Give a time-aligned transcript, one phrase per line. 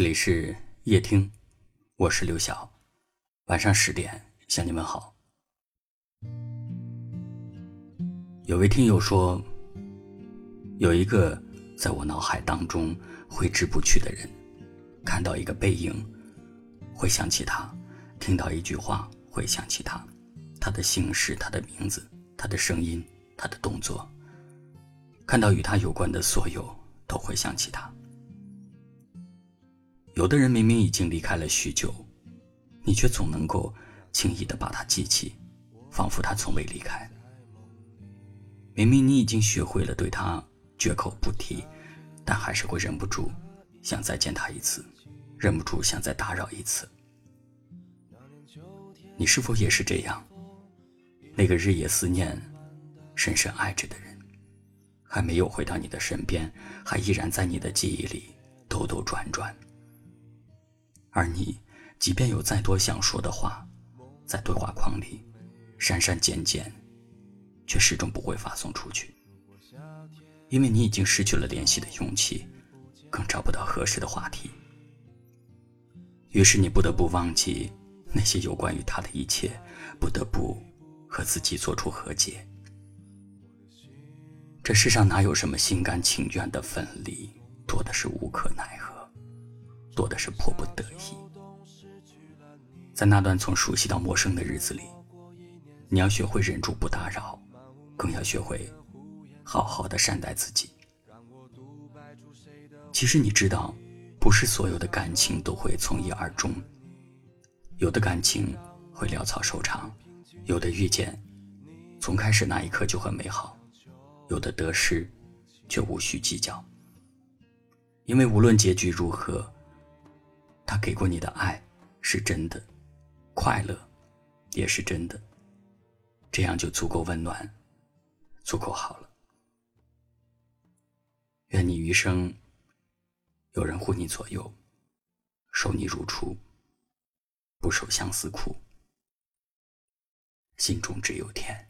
[0.00, 1.30] 这里是夜听，
[1.96, 2.66] 我是刘晓，
[3.48, 5.14] 晚上十点向你们好。
[8.46, 9.38] 有位听友说，
[10.78, 11.38] 有一个
[11.76, 12.96] 在我脑海当中
[13.28, 14.26] 挥之不去的人，
[15.04, 15.94] 看到一个背影，
[16.94, 17.70] 会想起他；
[18.18, 20.02] 听到一句话，会想起他。
[20.58, 23.04] 他的姓氏，他的名字，他的声音，
[23.36, 24.10] 他的动作，
[25.26, 26.74] 看到与他有关的所有，
[27.06, 27.92] 都会想起他。
[30.20, 31.94] 有的人明明已经离开了许久，
[32.82, 33.74] 你却总能够
[34.12, 35.32] 轻易的把他记起，
[35.90, 37.10] 仿佛他从未离开。
[38.74, 40.44] 明明你已经学会了对他
[40.76, 41.64] 绝口不提，
[42.22, 43.32] 但还是会忍不住
[43.80, 44.84] 想再见他一次，
[45.38, 46.86] 忍不住想再打扰一次。
[49.16, 50.22] 你是否也是这样？
[51.34, 52.38] 那个日夜思念、
[53.14, 54.18] 深深爱着的人，
[55.02, 56.52] 还没有回到你的身边，
[56.84, 58.34] 还依然在你的记忆里
[58.68, 59.56] 兜兜转转。
[61.10, 61.58] 而你，
[61.98, 63.66] 即便有再多想说的话，
[64.26, 65.24] 在对话框里
[65.78, 66.72] 删删减减，
[67.66, 69.14] 却始终不会发送出去，
[70.48, 72.46] 因为你已经失去了联系的勇气，
[73.10, 74.50] 更找不到合适的话题。
[76.30, 77.72] 于是你不得不忘记
[78.12, 79.50] 那些有关于他的一切，
[79.98, 80.62] 不得不
[81.08, 82.46] 和自己做出和解。
[84.62, 87.28] 这世上哪有什么心甘情愿的分离，
[87.66, 88.99] 多的是无可奈何。
[89.94, 91.16] 多的是迫不得已，
[92.94, 94.82] 在那段从熟悉到陌生的日子里，
[95.88, 97.38] 你要学会忍住不打扰，
[97.96, 98.70] 更要学会
[99.42, 100.70] 好好的善待自己。
[102.92, 103.74] 其实你知道，
[104.20, 106.52] 不是所有的感情都会从一而终，
[107.78, 108.56] 有的感情
[108.92, 109.92] 会潦草收场，
[110.44, 111.20] 有的遇见
[112.00, 113.56] 从开始那一刻就很美好，
[114.28, 115.10] 有的得失
[115.68, 116.64] 却无需计较，
[118.04, 119.50] 因为无论结局如何。
[120.70, 121.60] 他给过你的爱
[122.00, 122.64] 是真的，
[123.34, 123.76] 快乐
[124.52, 125.20] 也是真的，
[126.30, 127.52] 这样就足够温暖，
[128.44, 129.10] 足够好了。
[131.48, 132.32] 愿你余生
[133.54, 134.54] 有人护你左右，
[135.52, 136.36] 守你如初，
[137.58, 138.54] 不受相思苦，
[140.56, 141.69] 心中只有天。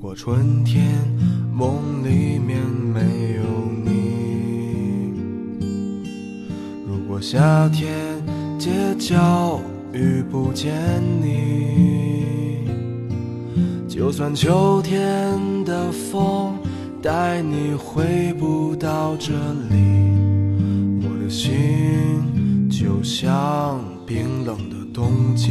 [0.00, 0.82] 如果春天。
[1.52, 3.42] 梦里面没有
[3.84, 5.12] 你，
[6.88, 7.94] 如果夏天
[8.58, 9.60] 街角
[9.92, 10.72] 遇不见
[11.20, 12.66] 你，
[13.86, 16.56] 就算秋天的风
[17.02, 19.34] 带你回不到这
[19.68, 19.76] 里，
[21.02, 25.50] 我的心就像冰冷的冬季，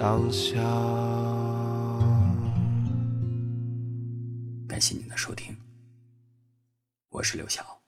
[0.00, 0.58] 当下。
[4.66, 5.54] 感谢您的收听，
[7.10, 7.79] 我是刘晓。